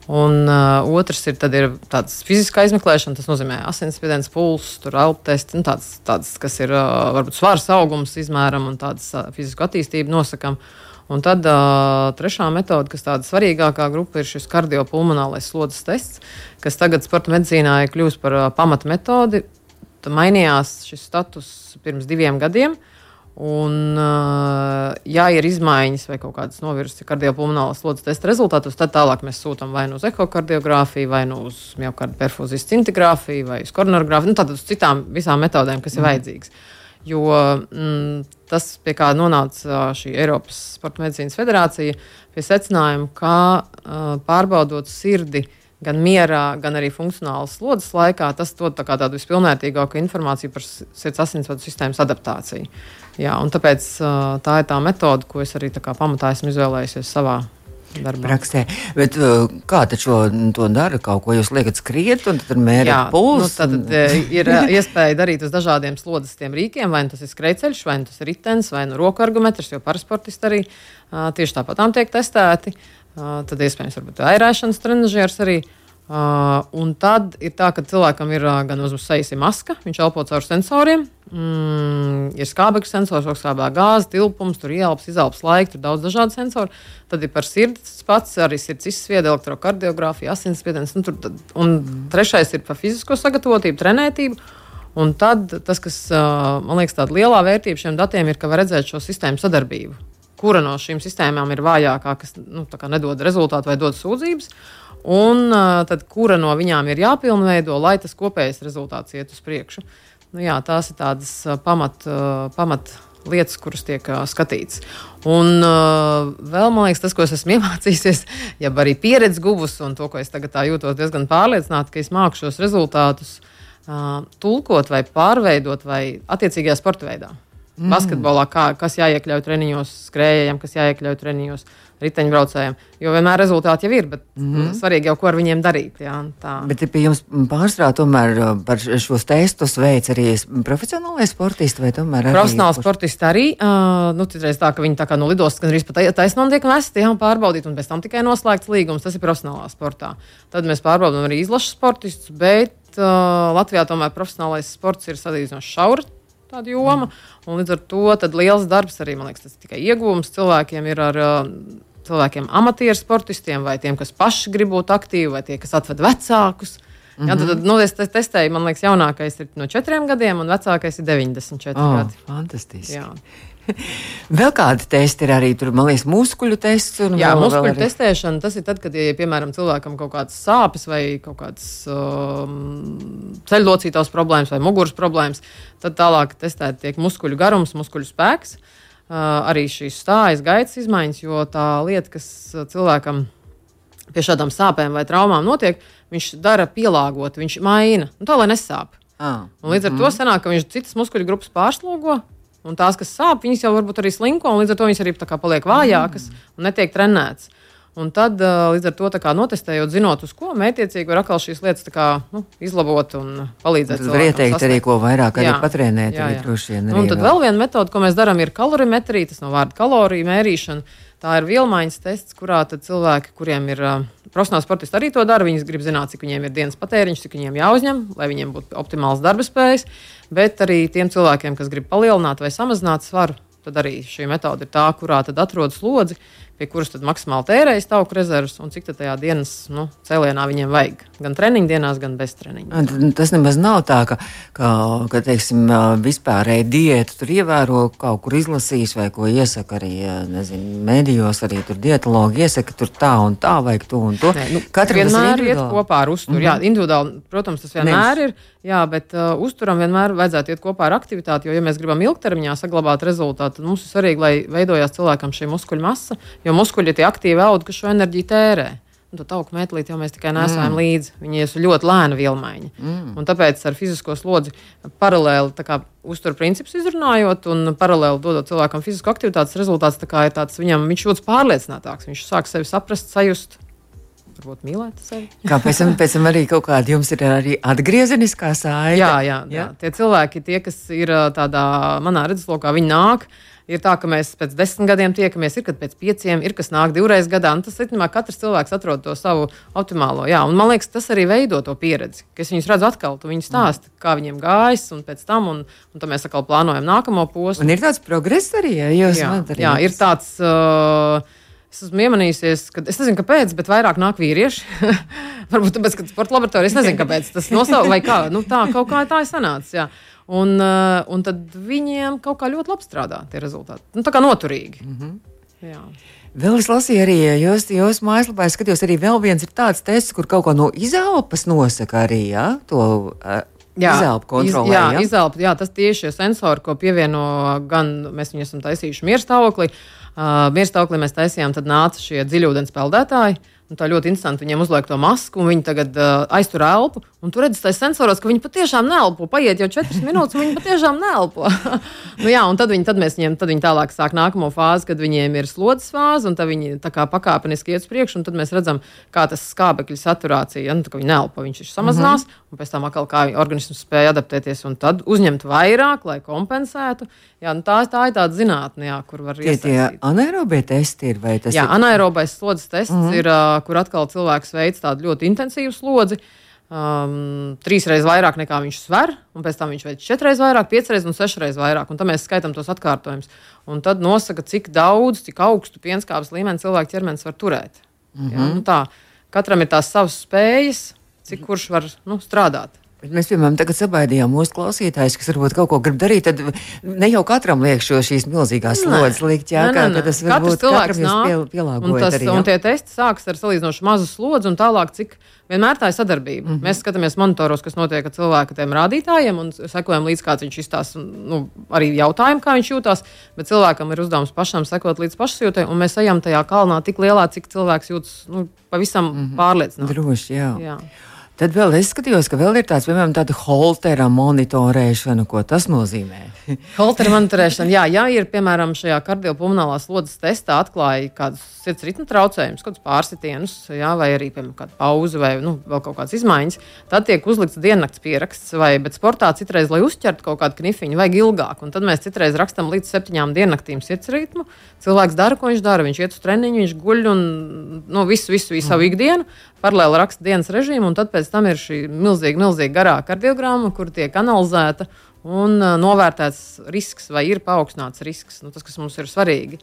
[0.10, 5.96] Un uh, otrs ir, ir tāds fiziskā izmeklēšana, tas nozīmē asinsspiediens, pulss, elptesti, nu, tāds,
[6.08, 10.58] tāds, kas ir uh, varbūt svars augums, izmēram un tādas uh, fizisku attīstību nosakām.
[11.10, 16.22] Un tad uh, trešā metode, kas tāda svarīgākā grupa, ir šis kardiopulmonālais slodzes tests,
[16.62, 19.42] kas tagad sporta medicīnā ir kļuvis par uh, pamatmetodi.
[20.06, 21.50] Tad mainījās šis status
[21.84, 22.78] pirms diviem gadiem.
[23.40, 29.24] Un, uh, ja ir izmaiņas vai kaut kādas novirzes kardiopulmonālās slodzes testa rezultātus, tad tālāk
[29.26, 34.34] mēs sūtām vai nu uz ehokardiogrāfiju, vai nu uz miocarda perfūzijas cintigrāfiju, vai uz koronogrāfiju,
[34.34, 36.02] nu, tātad uz citām visām metodēm, kas mm.
[36.02, 36.54] ir vajadzīgas.
[37.08, 41.96] Jo mm, tas, pie kā nonāca šī Eiropas Sporta medicīnas federācija,
[42.36, 45.46] pie secinājuma, ka uh, pārbaudot sirdi
[45.84, 51.24] gan mierā, gan arī funkcionālas slodzes laikā, tas dod tā tādu vispilnvērtīgāku informāciju par sirds
[51.24, 52.68] asinsvadu sistēmas adaptāciju.
[53.20, 57.40] Jā, tāpēc uh, tā ir tā metode, ko es arī pamatā esmu izvēlējusies savā
[57.98, 58.28] darbā.
[58.28, 58.66] Praksē.
[58.98, 60.20] Bet, uh, kā šo,
[60.56, 61.00] to dara?
[61.04, 63.48] Kaut ko jūs liekat skriet, un tad mērat pulsu?
[63.48, 63.84] Nu, tad un...
[63.90, 68.00] Eh, ir eh, iespēja darīt uz dažādiem slodzes rīkiem, vai nu tas ir skrejceļš, vai
[68.02, 72.14] nu tas ir ritens, vai nu roku argumentus, jo parasportisti arī uh, tieši tāpat tiek
[72.14, 72.76] testēti.
[73.20, 75.60] Tad iespējams, varbūt airēšanas trenižers arī.
[76.10, 80.24] Uh, un tad ir tā, ka cilvēkam ir uh, gan uz sejas maska, viņš elpo
[80.26, 86.06] caur sensoriem, mm, ir skābekļa sensors, augstskābā gāze, tilpums, tur ieelpas, izelpas laika, tur daudz
[86.06, 86.74] dažādu sensoru.
[87.10, 90.96] Tad ir par sirdi tas pats, arī sirds izsvieda, elektrokardiogrāfija, asinsspiediens.
[90.98, 91.18] Nu, tur,
[91.60, 91.80] un
[92.14, 94.56] trešais ir par fizisko sagatavotību, trenētību.
[95.00, 98.90] Un tad tas, kas man liekas, tāda lielā vērtība šiem datiem ir, ka var redzēt
[98.90, 99.94] šo sistēmu sadarbību.
[100.40, 104.50] Kura no šīm sistēmām ir vājākā, kas nu, nedod rezultātu vai dod sūdzības,
[105.12, 105.52] un
[105.88, 109.84] tad kura no viņām ir jāpilnveido, lai tas kopējais rezultāts iet uz priekšu.
[110.30, 111.32] Nu, jā, tās ir tādas
[111.66, 112.06] pamat,
[112.54, 112.92] pamat
[113.30, 114.84] lietas, kuras tiek skatītas.
[115.28, 118.24] Un uh, vēl man liekas, tas, ko es esmu iemācījies,
[118.64, 122.40] ja arī pieredzi guvusi, un to, ko es tagad jūtos diezgan pārliecināta, ka es māku
[122.40, 127.34] šos rezultātus uh, tulkot vai pārveidot vai attiecīgajā sporta veidā.
[127.80, 127.92] Mm.
[127.94, 131.68] Basketbolā, kā, kas jāiekļauj treniņos, skrējējiem, kas jāiekļauj treniņos
[132.04, 132.76] riteņbraucējiem.
[133.04, 134.74] Jo vienmēr rezultāti jau ir, bet mm -hmm.
[134.76, 136.02] svarīgi jau, ko ar viņiem darīt.
[136.04, 136.56] Jā, tā.
[136.68, 142.28] bet pie jums pārstrādā tomēr uh, par šos testus veids arī profesionālai sportisti vai tomēr
[142.30, 142.36] arī?
[142.36, 143.46] Profesionāli sportisti arī.
[143.56, 146.64] Uh, nu, citreiz tā, ka viņi tā kā no lidostas gan arī pat taisnām tiek
[146.64, 149.04] vesti, jā, pārbaudīt, un pēc tam tikai noslēgts līgums.
[149.04, 150.16] Tas ir profesionālā sportā.
[150.50, 156.04] Tad mēs pārbaudām arī izlašu sportistus, bet uh, Latvijā tomēr profesionālais sports ir salīdzinoši šaura
[156.50, 157.10] tāda joma.
[157.10, 157.60] Mm.
[157.60, 161.22] Līdz ar to liels darbs arī, man liekas, tas ir tikai iegūms cilvēkiem ir ar.
[162.10, 166.80] Cilvēkiem, amatieru sportistiem, vai tiem, kas paši grib būt aktīvi, vai tie, kas atved vecākus.
[166.80, 167.30] Mm -hmm.
[167.30, 171.00] Jā, tad, tad nu, es testēju, man liekas, jaunākais ir no četriem gadiem, un vecākais
[171.00, 172.16] ir 94 oh, gadi.
[172.28, 172.94] Fantastiski.
[172.94, 173.12] Jā.
[174.40, 177.00] vēl kādi testi ir arī tur, man liekas, muskuļu tests.
[177.00, 177.84] Jā, vēl, muskuļu vēl arī...
[177.84, 178.40] testēšana.
[178.42, 184.10] Tas ir tad, kad, ja, piemēram, cilvēkam kaut kādas sāpes vai kaut kādas um, ceļlocītās
[184.10, 185.42] problēmas vai muguras problēmas,
[185.80, 188.56] tad tālāk testēt tiek muskuļu garums, muskuļu spēks.
[188.56, 188.79] Uh,
[189.10, 192.30] arī šīs stājas gaitas izmaiņas, jo tā lieta, kas
[192.72, 193.26] cilvēkam
[194.14, 195.82] pie šādām sāpēm vai traumām notiek,
[196.14, 198.96] viņš dara pielāgot, viņš maina, nu, tā lai nesāp.
[199.20, 199.50] Ah.
[199.62, 200.02] Un līdz ar mm.
[200.02, 202.22] to sanāk, ka viņš citas muskuļu grupas pārslogo,
[202.68, 205.14] Un tās, kas sāp, viņas jau varbūt arī slinko, un līdz ar to viņas arī
[205.16, 207.48] paliek vājākas un netiek trenētas.
[208.00, 211.90] Un tad, līdz ar to kā, notestējot, zinot, uz ko mētiecīgi var atkal šīs lietas
[211.92, 214.00] kā, nu, izlabot un palīdzēt.
[214.00, 216.16] Tad var ieteikt arī ko vairāk, arī patrēnēt.
[216.16, 216.44] Jā, jā.
[216.46, 219.76] Arī, nu, un tad vēl viena metode, ko mēs darām, ir kalorimetrija, tas no vārda
[219.76, 220.98] kaloriju mērīšana.
[221.20, 225.44] Tā ir vielmaiņas tests, kurā cilvēki, kuriem ir uh, profesionāli sportisti, arī to dara.
[225.44, 229.20] Viņi grib zināt, cik viņiem ir dienas patēriņš, cik viņiem jāuzņem, lai viņiem būtu optimāls
[229.26, 229.84] darba spējas.
[230.32, 233.36] Bet arī tiem cilvēkiem, kas grib palielināt vai samazināt svaru,
[233.68, 236.16] tad arī šī metode ir tā, kurā atrodas slodzi,
[236.60, 241.06] pie kuras maksimāli tērējas tauku rezerves un cik tajā dienas nu, cēlienā viņiem vajag.
[241.24, 242.84] Gan treniņu dienās, gan bez treniņa.
[243.16, 244.20] Tas nemaz nav tā, ka,
[244.56, 244.72] ka,
[245.12, 245.66] ka teiksim,
[246.04, 249.94] vispārēji diēta tur ievēro kaut kur izlasījis vai ko iesaka arī
[250.32, 254.36] nezinu, mēdījos, arī tur dietologi iesaka, tur tā un tā vajag to un to.
[254.36, 256.38] Nē, nu, Katru vienmēr iet kopā ar uzturu.
[256.38, 256.48] Mm -hmm.
[256.48, 258.36] Jā, individuāli, protams, tas vienmēr Nevis.
[258.36, 258.58] ir.
[258.60, 262.58] Jā, bet uh, uzturam vienmēr vajadzētu iet kopā ar aktivitāti, jo, ja mēs gribam ilgtermiņā
[262.60, 266.18] saglabāt rezultātu, tad mums ir svarīgi, lai veidojās cilvēkam šī muskuļu masa,
[266.50, 268.70] jo muskuļi ir tie aktīvi audi, kas šo enerģiju tērē.
[269.10, 270.78] Un to tauku metlīti jau mēs tikai nesājam mm.
[270.78, 271.14] līdzi.
[271.24, 272.68] Viņi ir ļoti lēna vilmaiņa.
[272.78, 273.16] Mm.
[273.18, 274.54] Un tāpēc ar fizisko slodzi
[275.02, 280.86] paralēli kā, uztur principus izrunājot un paralēli dodot cilvēkam fizisku aktivitātes rezultāts, ir tāds, viņam,
[280.92, 282.06] viņš jūtas pārliecinātāks.
[282.12, 283.58] Viņš sāk sevi saprast, sajust
[284.40, 285.28] varbūt mīlēt sevi.
[285.48, 289.00] Kā pēc tam, pēc tam arī kaut kāda jums ir arī atgriezeniskā saite?
[289.02, 289.56] Jā, jā, jā.
[289.58, 289.68] jā.
[289.82, 291.64] Tie cilvēki, tie, kas ir tādā
[292.06, 293.26] manā redzeslokā, viņi nāk.
[293.70, 296.94] Ir tā, ka mēs pēc desmit gadiem tiekamies, ir kad pēc pieciem, ir kas nāk
[296.96, 297.52] divreiz gadā.
[297.66, 299.46] Tas ir katrs cilvēks atrod to savu
[299.78, 300.26] optimālo.
[300.30, 302.26] Jā, un man liekas, tas arī veido to pieredzi.
[302.34, 305.62] Kad es viņus redzu atkal, tu viņi stāsta, kā viņiem gājis, un pēc tam, un,
[305.94, 307.68] un tad mēs atkal plānojam nākamo posmu.
[307.68, 310.34] Un ir tāds progress arī, ja jūs jā, jā, ir tāds.
[310.42, 311.22] Uh,
[311.70, 314.64] Es esmu iemanījusies, ka es nezinu, kāpēc, bet vairāk nāk vīrieši.
[315.54, 318.90] Varbūt tāpēc, ka sporta laboratorija, es nezinu, kāpēc tas nosauc, vai kā, nu tā, kaut
[318.90, 320.02] kā tā ir sanācis.
[320.30, 323.82] Un, uh, un tad viņiem kaut kā ļoti labi strādā tie rezultāti.
[323.98, 324.84] Nu, tā kā noturīgi.
[324.86, 325.14] Mm -hmm.
[325.72, 325.82] Jā.
[326.40, 330.28] Vēl es lasīju, arī jūs, jūs mājaslapā skatījos, arī vēl viens ir tāds tests, kur
[330.28, 333.42] kaut ko no izelpas nosaka arī, jā, to uh,
[333.80, 334.68] Jā, kontrolē.
[334.68, 335.02] Iz, jā, ja?
[335.02, 340.50] izelpu, jā, tas tieši ir sensori, ko pievieno gan mēs viņu esam taisījuši mierstāvoklī, uh,
[340.56, 343.40] mierstāvoklī mēs taisījām, tad nāca šie dziļūdens peldētāji.
[343.70, 344.42] Un tā ļoti interesanti.
[344.48, 347.04] Viņiem uzliek to masku, un viņi tagad uh, aiztur elpu.
[347.22, 349.28] Un tur redzat, tas sensoros, ka viņi patiešām neelpo.
[349.30, 351.50] Paiet jau 4 minūtes, un viņi patiešām neelpo.
[352.24, 355.04] nu, jā, un tad, viņi, tad mēs viņiem tad viņi tālāk sāk nākamo fāzi, kad
[355.04, 358.56] viņiem ir slodzes fāze, un tad viņi kā pakāpeniski iet uz priekšu, un tad mēs
[358.56, 358.80] redzam,
[359.14, 362.48] kā tas skābekļa saturācija, ja, nu, tā, viņi neelpo, viņš ir samazinās, mm -hmm.
[362.50, 367.06] un pēc tam atkal kā organisms spēja adaptēties un tad uzņemt vairāk, lai kompensētu.
[367.40, 369.62] Jā, nu tā, tā ir tāda zinātne, jā, kur var iesaistīt.
[369.64, 371.70] Tie anaerobie testi ir vai tas jā, ir?
[371.70, 373.16] Jā, anaerobais slodzes tests mm -hmm.
[373.16, 376.20] ir, uh, kur atkal cilvēks veids tādu ļoti intensīvu slodzi.
[376.70, 380.68] Um, trīs reizes vairāk nekā viņš sver, un pēc tam viņš veic četras reizes vairāk,
[380.70, 381.90] piecas reizes un sešas reizes vairāk.
[381.90, 383.32] Un tad mēs skaitām tos atkārtojumus.
[383.70, 387.82] Un tad nosaka, cik daudz, cik augstu pienskābes līmeni cilvēka ķermenis var turēt.
[388.14, 388.36] Mm -hmm.
[388.36, 388.80] Jā, nu tā,
[389.34, 390.94] katram ir tās savas spējas,
[391.24, 392.78] cik kurš var nu, strādāt.
[393.00, 396.26] Bet mēs, piemēram, tagad sabaidījām mūsu klausītājus, kas varbūt kaut ko grib darīt.
[396.28, 396.42] Tad
[396.84, 400.60] ne jau katram liek šo šīs milzīgās slodzes likt, jā, nē, nē, kā tas varbūt
[400.66, 401.94] cilvēks nāk, pielāgojot.
[401.94, 405.16] Un, tas, arī, un tie testi sākas ar salīdzinoši mazu slodzi un tālāk, cik
[405.50, 406.44] vienmēr tā ir sadarbība.
[406.44, 406.68] Mm -hmm.
[406.68, 411.00] Mēs skatāmies monitoros, kas notiek ar cilvēku tiem rādītājiem un sekojam līdz kāds viņš izstāsta,
[411.00, 413.04] nu, arī jautājumu, kā viņš jūtas.
[413.38, 417.32] Bet cilvēkam ir uzdevums pašam sekot līdz pašsajūtai, un mēs ejam tajā kalnā tik lielā,
[417.32, 419.36] cik cilvēks jūtas nu, pavisam mm -hmm.
[419.40, 419.94] pārliecināts.
[419.94, 420.52] Droši, jā.
[420.60, 420.78] jā.
[421.40, 426.26] Tad vēl es skatījos, ka vēl ir tāds, piemēram, tāda holtera monitorēšana, ko tas nozīmē.
[426.80, 432.66] holtera monitorēšana, jā, ja ir, piemēram, šajā kardiopulmonālās slodzes testā atklāja kādus sirds ritmu traucējumus,
[432.66, 436.60] kādus pārsitienus, jā, vai arī, piemēram, kādu pauzi vai nu, vēl kaut kādas izmaiņas,
[436.92, 441.20] tad tiek uzlikts diennakts pieraksts, vai, bet sportā citreiz, lai uzķertu kaut kādu knifiņu, vajag
[441.22, 444.44] ilgāk, un tad mēs citreiz rakstam līdz septiņām diennaktīm sirds ritmu.
[444.84, 447.24] Cilvēks dara, ko viņš dara, viņš iet uz treniņu, viņš guļ un
[447.88, 448.72] nu, visu, visu, visu mm.
[448.72, 449.28] savu ikdienu,
[449.64, 453.92] paralēli raksta dienas režīmu, un tad pēc tam ir šī milzīga, milzīga garā kardiogramma, kur
[453.94, 454.90] tiek analizēta
[455.28, 458.42] un uh, novērtēts risks, vai ir paaugstināts risks.
[458.46, 459.60] Nu, tas, kas mums ir svarīgi.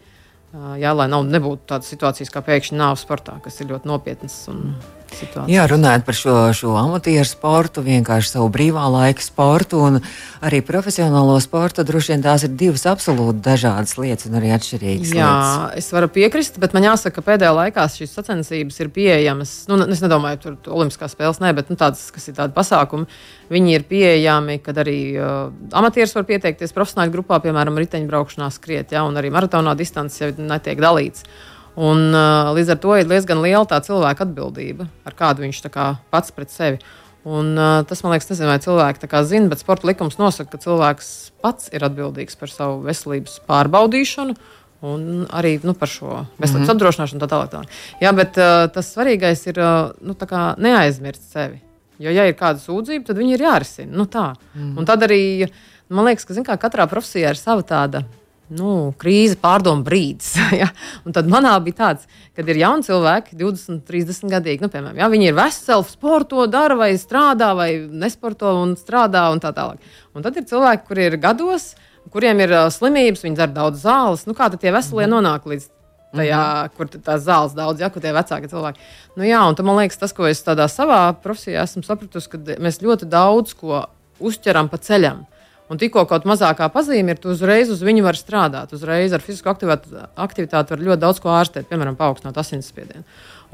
[0.57, 4.39] Uh, jā, lai nav, nebūtu tādas situācijas kā pēkšņi nāves sportā, kas ir ļoti nopietnas.
[4.53, 4.77] Un,
[5.17, 5.53] situācijas.
[5.53, 9.99] Jā, runājot par šo, šo amatieru sportu, vienkārši savu brīvā laika sportu un
[10.45, 15.15] arī profesionālo sportu, droši vien tās ir divas absolūti dažādas lietas un arī atšķirīgas.
[15.17, 15.81] Jā, lietas.
[15.83, 19.57] es varu piekrist, bet man jāsaka, ka pēdējā laikā šīs sacensības ir pieejamas.
[19.71, 23.09] Nu, es nedomāju, ka tur Olimpiskās spēles nē, bet nu, tādas, kas ir tādi pasākumi,
[23.53, 25.35] viņi ir pieejami, kad arī uh,
[25.77, 30.83] amatieris var pieteikties profesionāļu grupā, piemēram, riteņbraukšanā skriet, ja, un arī maratonā distance jau netiek
[30.83, 31.27] dalīts.
[31.77, 35.91] Un, uh, līdz ar to ir diezgan liela tā cilvēka atbildība, ar kādu viņš kā,
[36.13, 36.81] pats pret sevi.
[37.27, 41.33] Un, uh, tas man liekas, nezinu, vai cilvēki zina, bet sporta likums nosaka, ka cilvēks
[41.45, 44.37] pats ir atbildīgs par savu veselības pārbaudīšanu.
[44.87, 46.75] Un arī nu, par šo veselības mm -hmm.
[46.77, 47.49] apdrošināšanu tā tālāk.
[47.51, 47.63] Tā.
[48.01, 50.15] Jā, bet uh, tas svarīgais ir uh, nu,
[50.57, 51.61] neaizmirst sevi.
[51.99, 53.97] Jo, ja ir kāda sūdzība, tad viņi ir jārisina.
[53.97, 54.35] Nu, tā.
[54.55, 54.79] mm.
[54.79, 55.49] Un tad arī
[55.89, 58.05] man liekas, ka kā, katrā profesijā ir sava tāda
[58.55, 60.35] nu, krīze, pārdomu brīdis.
[60.61, 60.69] ja?
[61.07, 62.07] Un tad manā bija tāds,
[62.37, 65.11] kad ir jauni cilvēki, 20, 30 gadīgi, nu, piemēram, ja?
[65.13, 69.83] viņi ir veseli, sporto, dara vai strādā, vai nesporto un strādā un tā tālāk.
[70.15, 71.73] Un tad ir cilvēki, kuriem ir gados,
[72.13, 74.27] kuriem ir uh, slimības, viņi dara daudz zāles.
[74.29, 75.17] Nu, kā tad tie veselie mm.
[75.17, 75.73] nonāk līdz
[76.17, 76.77] tajā, mm -hmm.
[76.77, 78.81] kur tās zāles daudz, ja kur tie vecāki cilvēki.
[79.17, 82.83] Nu, jā, un man liekas, tas, ko es tādā savā profesijā esmu sapratusi, ka mēs
[82.83, 83.87] ļoti daudz ko
[84.21, 85.27] uzķeram pa ceļam.
[85.67, 88.75] Un tikko kaut mazākā pazīme ir, tu uzreiz uz viņu vari strādāt.
[88.77, 93.03] Uzreiz ar fizisku aktivitāti, aktivitāti var ļoti daudz ko ārstēt, piemēram, paaugstināt asinsspiedienu.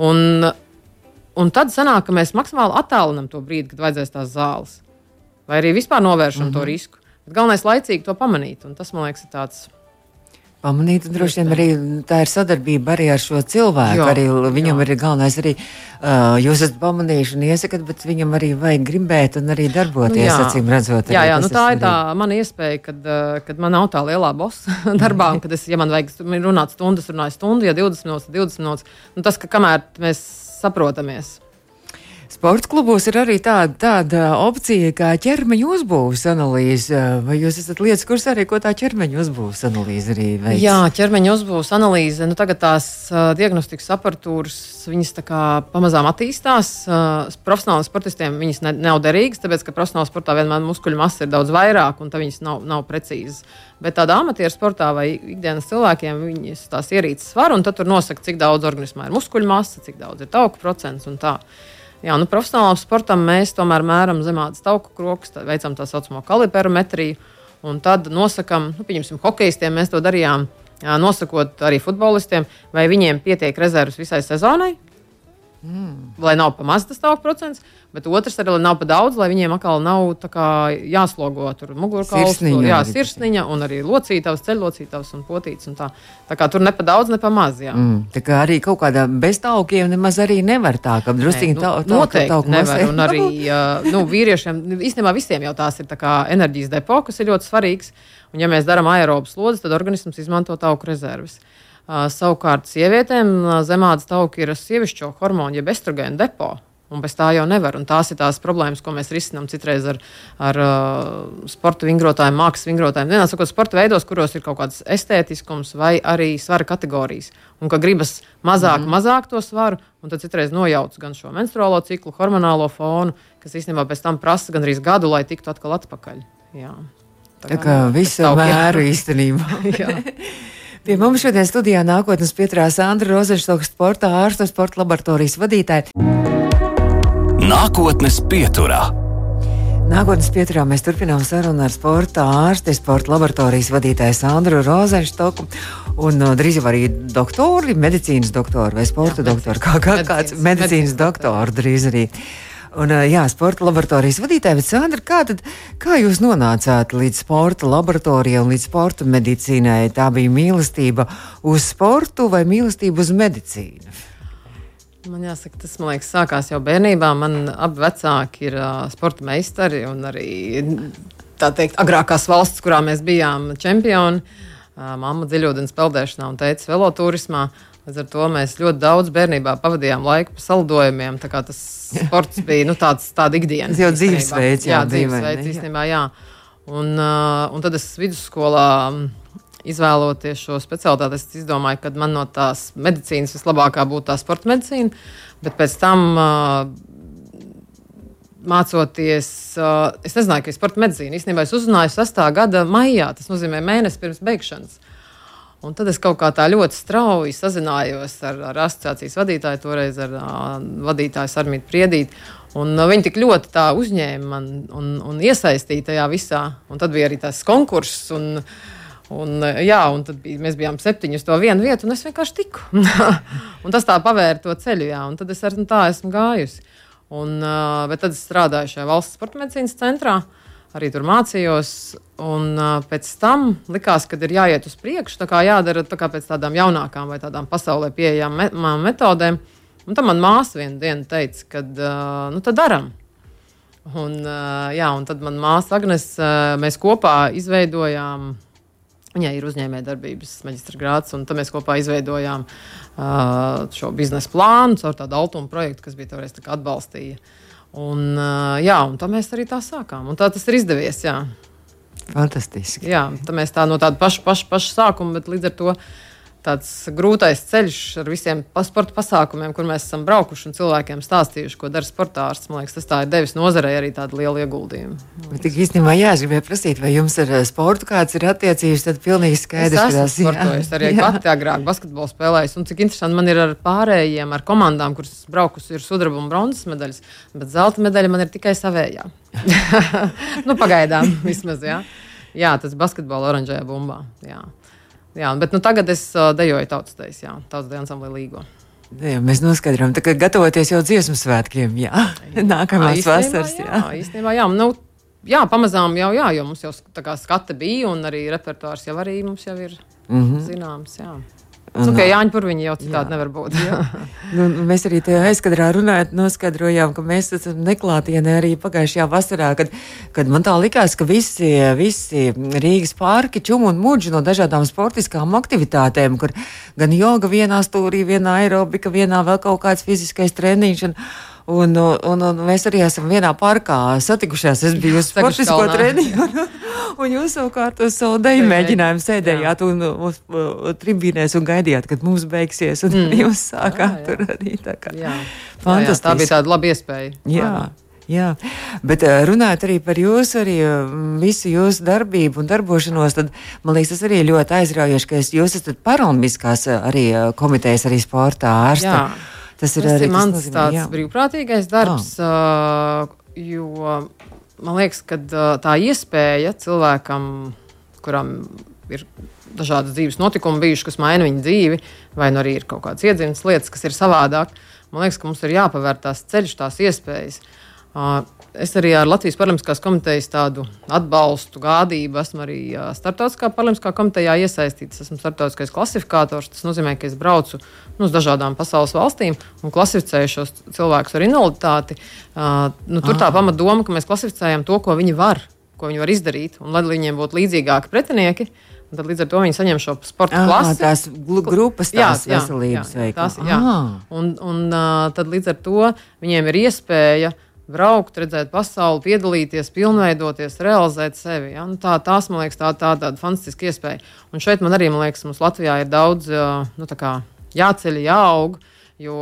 [0.05, 0.49] Un,
[1.41, 4.81] un tad sanāk, ka mēs maksimāli attālinam to brīdi, kad vajadzēs tās zāles.
[5.49, 6.53] Vai arī vispār novēršam mm -hmm.
[6.53, 6.69] to mhm.
[6.69, 6.99] risku.
[7.25, 8.65] Bet galvenais ir laicīgi to pamanīt.
[8.65, 9.69] Un tas, man liekas, ir tāds
[10.63, 11.09] pamanīt.
[11.13, 11.67] Droši vien arī
[12.09, 13.99] tā ir sadarbība arī ar šo cilvēku.
[14.01, 14.87] Jā, arī viņam jā.
[14.87, 19.53] ir galvenais arī, uh, jūs esat pamanījuši un iesakat, bet viņam arī vajag gribēt un
[19.55, 20.39] arī darboties, nu, jā.
[20.47, 21.13] acīm redzot.
[21.13, 24.33] Jā, jā nu, tā ir tā mana iespēja, kad, uh, kad man nav tā lielā
[24.39, 28.31] bosa darbā, un kad es, ja man vajag runāt stundas, runāju stundu, ja 20 minūtes,
[28.31, 28.99] 20 minūtes.
[29.17, 30.23] Nu, tas, ka kamēr mēs
[30.63, 31.42] saprotamies.
[32.33, 36.97] Sports klubos ir arī tāda, tāda opcija kā ķermeņa uzbūves analīze.
[37.27, 40.63] Vai jūs esat lietas kurs arī, ko tā ķermeņa uzbūves analīze arī veids?
[40.63, 42.25] Jā, ķermeņa uzbūves analīze.
[42.31, 44.57] Nu, tagad tās uh, diagnostikas aparatūras,
[44.89, 45.43] viņas tā kā
[45.75, 46.71] pamazām attīstās.
[46.89, 51.35] Uh, profesionāliem sportistiem viņas ne, nav derīgas, tāpēc, ka profesionālā sportā vienmēr muskuļu masa ir
[51.35, 53.45] daudz vairāk, un viņas nav, nav precīzas.
[53.85, 58.25] Bet tādā amatieru sportā vai ikdienas cilvēkiem viņas tās ierīces var, un tad tur nosaka,
[58.25, 61.37] cik daudz organismā ir muskuļu masa, cik daudz ir tauku procents un tā.
[62.03, 67.15] Jā, nu, profesionālam sportam mēs tomēr mēram zemādas tauku krokus, veicam tā saucamo kaliperometriju,
[67.63, 70.49] un tad nosakām, nu, pieņemsim, hokeistiem mēs to darījām,
[70.83, 74.75] jā, nosakot arī futbolistiem, vai viņiem pietiek rezerves visai sezonai,
[75.63, 76.15] mm.
[76.19, 77.63] lai nav pamazs tas tauku procents.
[77.93, 82.79] Bet otrs arī nav pa daudz, lai viņiem atkal nav kā, jāslogo tur mugurkauls, jā,
[82.89, 85.69] sirsniņa un arī locītavs, ceļlocītavs un potīts.
[85.69, 85.91] Un tā.
[86.31, 87.61] tā kā tur ne pa daudz, ne pa maz.
[87.61, 87.75] Jā.
[87.77, 91.61] Mm, tā kā arī kaut kādā bez taukiem nemaz arī nevar tā, ka drusciņi nu,
[91.61, 92.87] tā, tā, noteikti tauku nevar.
[92.89, 97.29] Un arī uh, nu, vīriešiem, īstenībā visiem jau tās ir kā, enerģijas depo, kas ir
[97.35, 97.93] ļoti svarīgs.
[98.33, 101.37] Un ja mēs darām aerobas slodzes, tad organisms izmanto tauku rezerves.
[101.37, 106.55] Uh, savukārt sievietēm zemādas tauki ir sievišķo hormonu, jeb estrogēnu depo
[106.93, 107.77] un bez tā jau nevar.
[107.79, 109.99] Un tās ir tās problēmas, ko mēs risinām citreiz ar,
[110.43, 113.13] ar uh, sporta vingrotājiem, mākslas vingrotājiem.
[113.15, 117.33] Vienā sakot, sporta veidos, kuros ir kaut kāds estētiskums vai arī svara kategorijas.
[117.63, 118.93] Un ka gribas mazāk, mm.
[118.93, 123.87] mazāk to svaru, un tad citreiz nojauc gan šo menstruālo ciklu, hormonālo fonu, kas īstenībā
[123.89, 126.25] pēc tam prasa gandrīz gadu, lai tiktu atkal atpakaļ.
[126.59, 126.75] Jā.
[127.43, 129.63] Tā kā, tā kā visu mēru īstenībā.
[130.83, 135.93] Pie mums šodien studijā nākotnes pieturās Andra Rozeša, sporta ārsta, sporta laboratorijas vadītāja.
[137.39, 138.81] Nākotnes pieturā.
[139.87, 145.47] Nākotnes pieturā mēs turpinām sarunu ar sporta ārsti, sporta laboratorijas vadītāju Sandru Rozenštoku.
[146.03, 150.11] Un uh, drīz jau arī doktori, medicīnas doktori vai sporta jā, doktori, kā, kā medicīnas,
[150.11, 152.09] kāds medicīnas, medicīnas doktori drīz arī.
[152.73, 155.43] Un, uh, jā, sporta laboratorijas vadītāja, bet Sandra, kā, tad,
[155.83, 159.91] kā jūs nonācāt līdz sporta laboratorijai un līdz sporta medicīnai?
[159.93, 161.05] Tā bija mīlestība
[161.45, 163.93] uz sportu vai mīlestība uz medicīnu?
[165.13, 167.11] Man jāsaka, tas man liekas, sākās jau bērnībā.
[167.19, 170.31] Man abi vecāki ir uh, sporta meistari un arī
[171.43, 174.23] teikt, agrākās valsts, kurā mēs bijām čempioni.
[174.73, 177.51] Uh, mamma dziļūdens peldēšanā un teica veloturismā.
[177.83, 181.17] Līdz ar to mēs ļoti daudz bērnībā pavadījām laiku pa salidojumiem.
[181.19, 181.59] Tas
[181.91, 183.75] sports bija nu, tāds ikdienas.
[183.75, 186.05] Tas jau dzīvesveids, jā, jā dzīvesveids īstenībā, jā.
[186.71, 188.69] Un, uh, un tad es vidusskolā
[189.67, 194.95] izvēloties šo specialitāti, es izdomāju, ka man no tās medicīnas vislabākā būtu tā sporta medicīna,
[195.43, 196.09] bet pēc tam.
[196.15, 196.89] Uh,
[198.43, 201.15] Mācoties, uh, es nezināju, ka ir sporta medicīna.
[201.15, 202.17] Īstenībā es uzzināju 6.
[202.35, 204.81] gada maijā, tas nozīmē mēnesi pirms beigšanas.
[205.63, 210.17] Un tad es kaut kā tā ļoti strauji sazinājos ar, ar asociācijas vadītāju, toreiz ar
[210.19, 210.57] uh,
[210.89, 212.19] vadītāju Sarmītu Priedīti.
[212.59, 216.43] Un, uh, viņi tik ļoti uzņēma man un, un iesaistīja tajā visā.
[216.67, 218.11] Un tad bija arī tas konkurss.
[218.17, 218.45] Un,
[219.13, 222.33] Un, jā, un tad bija, mēs bijām septiņi uz to vienu vietu, un es vienkārši
[222.39, 222.63] tiku.
[223.67, 226.63] un tas tā pavēra to ceļu, jā, un tad es arī tā esmu gājusi.
[227.13, 230.15] Un, uh, bet tad es strādāju šajā valsts sporta medicīnas centrā.
[230.23, 230.42] Uh,
[230.79, 231.73] arī tur mācījos.
[232.23, 236.09] Un uh, pēc tam likās, ka ir jāiet uz priekšu, tā kā jādara tā kā
[236.13, 239.41] pēc tādām jaunākām vai tādām pasaulē pieejamām me metodēm.
[239.83, 242.93] Un tam manā māsa vienā dienā teica, ka uh, nu, tad darām.
[243.91, 248.31] Un, uh, jā, un tad manā māsa Agnēs, uh, mēs kopā izveidojām,
[249.17, 254.95] viņai ir uzņēmējdarbības maģistra grāts, un tad mēs kopā izveidojām uh, šo biznesa plānu caur
[255.01, 257.19] tādu altuma projektu, kas bija toreiz atbalstīja.
[257.19, 257.41] Uh,
[257.73, 258.19] Un,
[258.61, 260.11] jā, un tā mēs arī tā sākām.
[260.13, 261.01] Un tā tas ir izdevies.
[261.07, 261.23] Jā.
[262.13, 262.91] Fantastiski.
[262.93, 265.75] Jā, tā mēs tā no tāda paša, paša, paša sākuma, bet līdz ar to
[266.43, 271.71] tāds grūtais ceļš ar visiem sporta pasākumiem, kur mēs esam braukuši un cilvēkiem stāstījuši, ko
[271.73, 272.49] dara sportārs.
[272.51, 274.99] Man liekas, tas tā ir devis nozarei arī tādu lielu ieguldījumu.
[275.43, 279.79] Tik īstenībā jāgribēja prasīt, vai jums ar eh, sportu kāds ir attiecības, tad pilnīgi skaidrs,
[279.79, 280.41] ka tas ir.
[280.59, 284.99] Es arī pati agrāk basketbolu spēlēju, un cik interesanti man ir ar pārējiem, ar komandām,
[284.99, 287.03] kuras braukusi ir sudraba un bronzas medaļas,
[287.37, 289.07] bet zelta medaļa man ir tikai savējā.
[290.49, 291.83] nu, pagaidām vismaz, jā.
[292.33, 294.03] Jā, tas basketbola oranžajā bumbā.
[294.25, 294.41] Jā.
[295.19, 298.45] Jā, bet nu, tagad es uh, dejoju tautas jā, tautas dejas ansamblī līgo.
[299.01, 302.07] Jā, mēs noskaidrojam, ka gatavoties jau dziesmu svētkiem, jā,
[302.55, 303.55] nākamās jā, vasaras.
[303.61, 304.73] Jā, jā īstenībā, jā, nu,
[305.29, 308.97] jā, pamazām jau, jā, jo mums jau tā kā skata bija un arī repertuārs jau
[309.01, 309.77] arī mums jau ir
[310.09, 310.41] mm -hmm.
[310.49, 311.15] zināms, jā.
[311.73, 313.11] Un, nu, Jāņa Purviņa jau citādi jā.
[313.15, 313.55] nevar būt.
[314.37, 319.73] nu, mēs arī tajā aizkadrā runājot, noskaidrojām, ka mēs esam neklātienē arī pagājušajā vasarā, kad,
[320.13, 325.33] kad man tā likās, ka visi, visi Rīgas pārki čum un muģi no dažādām sportiskām
[325.41, 326.37] aktivitātēm, kur
[326.77, 330.89] gan joga vienā stūrī, vienā aerobika, vienā vēl kaut kāds fiziskais treniņš.
[330.91, 330.99] Un,
[331.51, 334.63] Un, un, un mēs arī esam vienā parkā satikušies.
[334.69, 336.43] Es biju uz sportisko treniņu, un,
[337.03, 342.07] un jūs savukārt uz savu deju mēģinājumu sēdējāt un uz uh, tribīnēs un gaidījāt, kad
[342.07, 342.85] mums beigsies.
[342.87, 343.17] Un mm.
[343.25, 344.07] jūs sākāt jā, jā.
[344.07, 344.95] tur arī tā kā.
[344.95, 345.17] Jā.
[345.63, 347.15] Jā, jā, tā bija tāda laba iespēja.
[347.31, 347.55] Jā.
[348.11, 348.33] Jā,
[348.85, 350.89] bet uh, runājot arī par jūsu, arī uh,
[351.23, 353.31] visu jūsu darbību un darbošanos, tad
[353.63, 357.07] man liekas, tas arī ļoti aizraujoši, ka jūs esat paralimpiskās arī
[357.39, 358.97] komitejas, arī sportā ārsta.
[358.99, 359.39] Jā.
[359.63, 360.89] Tas ir tas arī ir mans nozīmē, tāds jā.
[360.91, 363.07] brīvprātīgais darbs, uh,
[363.39, 363.69] jo
[364.63, 365.19] man liekas, ka
[365.63, 367.25] tā iespēja cilvēkam,
[368.03, 368.35] kuram
[368.93, 369.07] ir
[369.57, 371.81] dažādas dzīves notikumi bijuši, kas maina viņa dzīvi,
[372.19, 374.55] vai nu arī ir kaut kādas iedzimtas lietas, kas ir savādāk.
[374.93, 377.41] Man liekas, ka mums ir jāpavēr tās ceļš, tās iespējas.
[378.53, 382.57] Uh, Es arī ar Latvijas Paralimpiskās komitejas tādu atbalstu, gādību esmu arī
[382.99, 385.01] Startautiskā paralimpiskā komitejā iesaistīts.
[385.01, 386.51] Esmu startautiskais klasifikators.
[386.53, 391.25] Tas nozīmē, ka es braucu nu, uz dažādām pasaules valstīm un klasificēju šos cilvēkus ar
[391.25, 391.97] invaliditāti.
[391.97, 393.37] Uh, nu, tur tā ah.
[393.39, 395.41] pamatdoma, ka mēs klasificējam to, ko viņi var,
[395.81, 398.51] ko viņi var izdarīt, un lai viņiem būtu līdzīgāki pretinieki.
[398.93, 400.77] Tad līdz ar to viņi saņem šo sporta klasi.
[400.77, 403.39] Tās grupas, tās jā, veselības veiklas.
[404.13, 405.89] Un, un uh, tad līdz ar to
[406.21, 407.33] viņiem ir iespēja
[407.73, 411.55] braukt, redzēt pasauli, piedalīties, pilnveidoties, realizēt sevi.
[411.57, 411.67] Ja?
[411.69, 414.03] Nu, tā, tās, man liekas, tā, tā tāda fantastiska iespēja.
[414.33, 417.19] Un šeit man arī, man liekas, mums Latvijā ir daudz nu, kā,
[417.59, 418.61] jāceļ, jāaug.
[419.03, 419.19] Jo,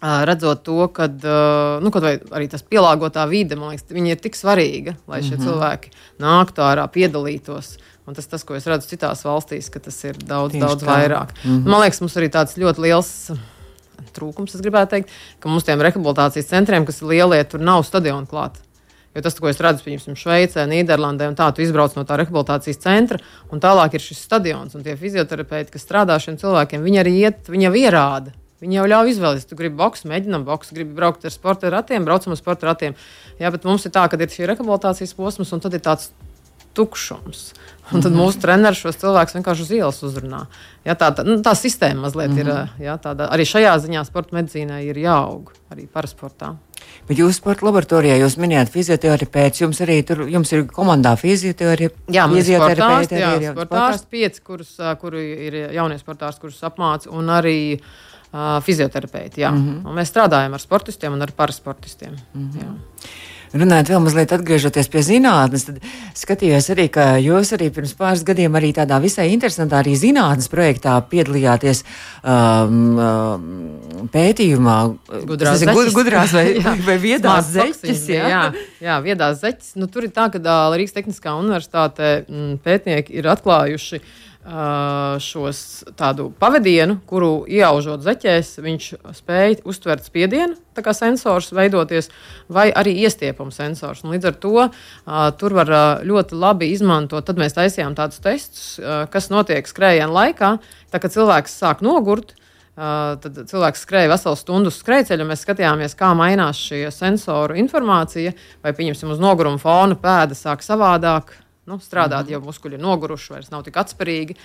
[0.00, 1.90] Redzot to, ka nu,
[2.32, 5.44] arī tas pielāgotā vide, man liekas, ir tik svarīga, lai šie mm -hmm.
[5.44, 5.90] cilvēki
[6.24, 7.76] nāktu ārā, piedalītos.
[8.08, 10.86] Un tas, tas, ko es redzu citās valstīs, ka tas ir daudz, Tieši daudz tā.
[10.88, 11.28] vairāk.
[11.44, 11.68] Mm -hmm.
[11.68, 13.30] Man liekas, mums arī tāds ļoti liels
[14.16, 18.28] trūkums, es gribētu teikt, ka mums tiem rehabilitācijas centriem, kas ir lielie, tur nav stadionu
[18.30, 18.60] klāt.
[19.14, 22.78] Jo tas, ko es redzu, piemēram, Šveicē, Nīderlandē, un tā, tu izbrauc no tā rehabilitācijas
[22.78, 23.18] centra,
[23.50, 27.50] un tālāk ir šis stadions, un tie fizioterapeiti, kas strādā šiem cilvēkiem, viņi arī iet,
[27.50, 28.36] viņi jau ierāda.
[28.60, 32.34] Viņi jau ļauj izvēlēties, tu gribi boxu, mēģinām boxu, gribi braukt ar sporta ratiem, braucam
[32.34, 32.94] ar sporta ratiem.
[33.40, 36.10] Jā, bet mums ir tā, ka ir šī rehabilitācijas posms, un tad ir tāds
[36.72, 37.52] tukšums.
[37.92, 38.20] Un tad -hmm.
[38.22, 40.44] mūsu treneris šos cilvēkus vienkārši uz ielas uzrunā.
[40.84, 42.40] Ja, tā, tā, nu, tā sistēma mazliet mm -hmm.
[42.40, 42.54] ir.
[42.54, 42.82] Mhm.
[42.82, 46.54] Ja, tāda, arī šajā ziņā sporta medicīnai ir jāaug arī parasportā.
[47.08, 52.14] Bet jūs sporta laboratorijā jūs minējāt fizioterapeits, jums arī tur jums ir komandā fizioterapeiti.
[52.14, 57.80] Jā, fizioterapeiti arī ir sportārs pieci, kurus, kuri ir jaunie sportārs, kurus apmāca, un arī
[58.32, 59.40] uh, fizioterapeiti.
[59.40, 59.50] Jā.
[59.50, 59.88] Mm -hmm.
[59.88, 62.16] Un mēs strādājam ar sportistiem un ar parasportistiem.
[62.34, 62.62] Mm -hmm.
[62.62, 63.08] Jā.
[63.50, 65.80] Runājot vēl mazliet atgriežoties pie zinātnes, tad
[66.14, 70.94] skatījos arī, ka jūs arī pirms pāris gadiem arī tādā visai interesantā arī zinātnes projektā
[71.10, 71.82] piedalījāties
[72.22, 74.78] um, um, pētījumā.
[75.26, 75.98] Gudrās, nezinu, zeķes.
[75.98, 76.76] gudrās vai, Jā.
[76.86, 78.30] vai viedās bija, Jā.
[78.30, 79.74] jā, jā, viedās zeķes.
[79.82, 80.38] Nu, tur ir tā, ka
[80.78, 84.08] Rīgas Tehniskā universitātē mm, pētnieki ir atklājuši ā,
[84.40, 88.86] šos tādu pavadienu, kuru ielaužot zeķēs, viņš
[89.18, 92.08] spēja uztvert spiedienu, tā kā sensors veidoties,
[92.48, 94.00] vai arī iestiepumu sensors.
[94.02, 94.70] Un līdz ar to ā,
[95.36, 97.26] tur var ā, ļoti labi izmantot.
[97.28, 100.54] Tad mēs taisījām tādus testus, ā, kas notiek skrējiena laikā,
[100.90, 102.34] tā kā cilvēks sāk nogurt.
[102.80, 107.58] Uh, tad cilvēks skrēja veselu stundu uz skrejceļa, un mēs skatījāmies, kā mainās šī sensoru
[107.60, 108.32] informācija.
[108.64, 111.34] Vai, pieņemsim, uz noguruma fona pēda sāk savādāk
[111.70, 112.32] nu, strādāt, mm -hmm.
[112.32, 114.36] jo muskuļi ir noguruši, vairs nav tik atspērīgi.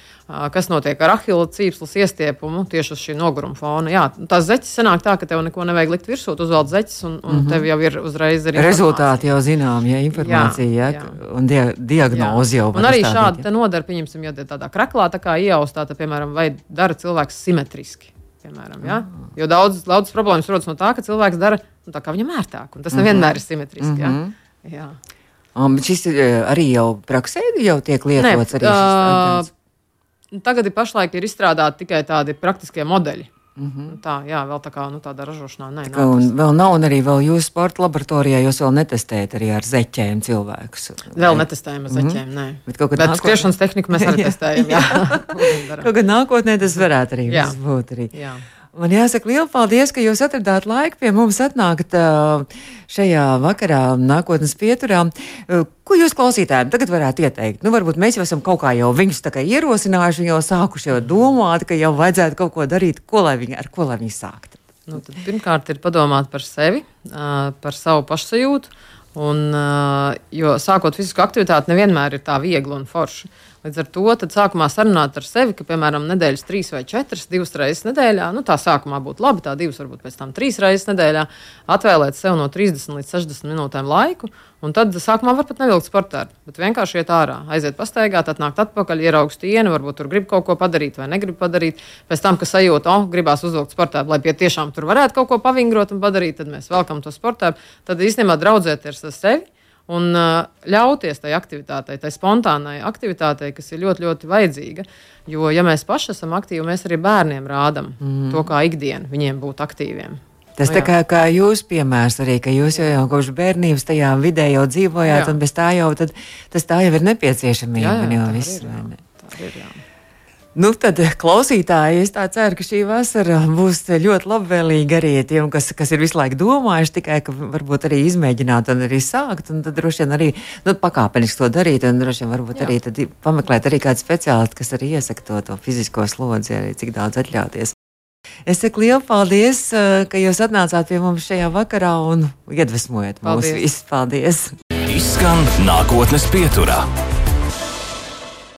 [0.54, 3.92] Kas notiek ar ahila cīpslas iestiepumu tieši uz šī noguruma fona?
[3.92, 7.20] Jā, tās zeķes sanāk tā, ka tev neko nevajag likt virsū, tu uzvelc zeķes, un,
[7.24, 7.50] un mm -hmm.
[7.50, 11.34] tev jau ir uzreiz arī Rezultāti jau zinām, ja informācija Jā, jā, jā.
[11.34, 12.68] un dia diagnoze jau.
[12.68, 16.34] Un var arī šādi te nodara, pieņemsim, ja tādā kraklā tā kā ieaustā, tad, piemēram,
[16.34, 18.12] vai dara cilvēks simetriski.
[18.46, 19.04] Piemēram, ja?
[19.36, 22.76] Jo daudz, daudz problēmas rodas no tā, ka cilvēks dara nu, tā, kā viņam ērtāk,
[22.78, 24.02] un tas nevienmēr ir simetriski.
[24.02, 24.12] Ja?
[24.70, 24.88] Jā.
[25.56, 26.18] Um, bet šis ir
[26.52, 29.54] arī jau praksē, jau tiek lietots šis ā, standarts?
[30.44, 33.30] Tagad ir pašlaik ir izstrādāti tikai tādi praktiskie modeļi.
[33.56, 33.66] Mhm.
[33.66, 34.00] Mm -hmm.
[34.04, 37.00] Tā, jā, vēl tā kā nu, tāda ražošanā nē, Ka, un vēl nav, un arī
[37.02, 40.92] vēl jūsu sporta laboratorijā jūs vēl netestējat arī ar zeķēm cilvēkus.
[41.16, 42.48] Vēl netestējam ar zeķiem, nē.
[42.52, 42.56] Mhm.
[42.66, 44.26] Bet kaut kad Bet nākotnē- skriešanas tehniku mēs arī Jā.
[44.30, 44.66] testējam.
[44.68, 45.84] Jā, jā.
[45.84, 47.48] Kaut gan nākotnē tas varētu arī Jā.
[47.56, 47.92] būt.
[47.96, 48.10] Arī.
[48.12, 48.34] jā.
[48.76, 51.94] Man jāsaka, liels paldies, ka jūs atradāt laiku pie mums atnākt
[52.92, 55.06] šajā vakarā, nākotnes pieturā.
[55.88, 57.64] Ko jūs klausītājiem tagad varētu ieteikt?
[57.64, 61.00] Nu, varbūt mēs jau esam kaut kā jau viņus tā kā ierosinājuši, jau sākuši jau
[61.14, 64.60] domāt, ka jau vajadzētu kaut ko darīt, ko lai viņi, ar ko lai viņi sāktu.
[64.92, 68.76] Nu, pirmkārt, ir padomāt par sevi, par savu pašsajūtu.
[69.16, 69.46] Un,
[70.36, 73.32] jo sākot fizisku aktivitāti, nevienmēr ir tā viegli un forši.
[73.66, 77.88] Līdz ar to sākumā sarunāt ar sevi, ka, piemēram, nedēļas trīs vai četras, divas reizes
[77.88, 81.24] nedēļā, nu tā sākumā būtu labi, tā divas, varbūt pēc tam trīs reizes nedēļā,
[81.74, 84.30] atvēlēt sev no 30 līdz 60 minūtēm laiku.
[84.62, 89.02] Un tad sākumā var pat nevilkt sportā, bet vienkārši iet ārā, aiziet pastaigāt, atnākt atpakaļ,
[89.02, 91.82] ieraugt stieni, varbūt tur grib kaut ko padarīt vai negrib padarīt.
[92.10, 95.42] Pēc tam, kad sajūta, oh, gribās uzvilkt sportā, lai pie tiešām tur varētu kaut ko
[95.42, 97.56] pavingrot un padarīt, tad mēs velkam to sportā.
[97.86, 99.55] Tad īstenībā draudzēties ar sevi.
[99.94, 100.16] Un
[100.66, 104.86] ļauties tai aktivitātei, tai spontānai aktivitātei, kas ir ļoti, ļoti vajadzīga.
[105.30, 108.32] Jo, ja mēs paši esam aktīvi, mēs arī bērniem rādām mm.
[108.34, 110.18] to, kā ikdiena viņiem būt aktīviem.
[110.56, 114.14] Tas Nu, tā kā, kā jūs piemērs arī, ka jūs jau, jau kopš bērnības tajā
[114.24, 115.34] vidē jau dzīvojāt, Jā.
[115.34, 116.16] un bez tā jau, tad,
[116.54, 117.84] tas tā jau ir nepieciešamība.
[117.84, 119.04] Jā, jā, jau tā viss, ir, jā.
[119.26, 119.74] Tā ir, jā.
[120.56, 125.74] Nu, tad, klausītāji, es tā ceru, ka šī vasara būs ļoti labvēlīga arī tiem, kas,
[125.76, 129.76] kas ir visu laiku domājuši, tikai ka varbūt arī izmēģināt un arī sākt, un tad
[129.76, 130.30] droši vien arī
[130.64, 132.68] nu, pakāpeniski to darīt, un droši vien varbūt Jā.
[132.70, 136.96] arī tad pameklēt arī kādu speciālistu, kas arī iesaka to, to fizisko slodzi, arī cik
[136.96, 137.76] daudz atļauties.
[138.48, 143.52] Es saku lielu paldies, eh, ka jūs atnācāt pie mums šajā vakarā un iedvesmojat mūs
[143.60, 143.84] visus.
[143.92, 144.48] Paldies!
[144.72, 146.86] Izskan nākotnes pieturā.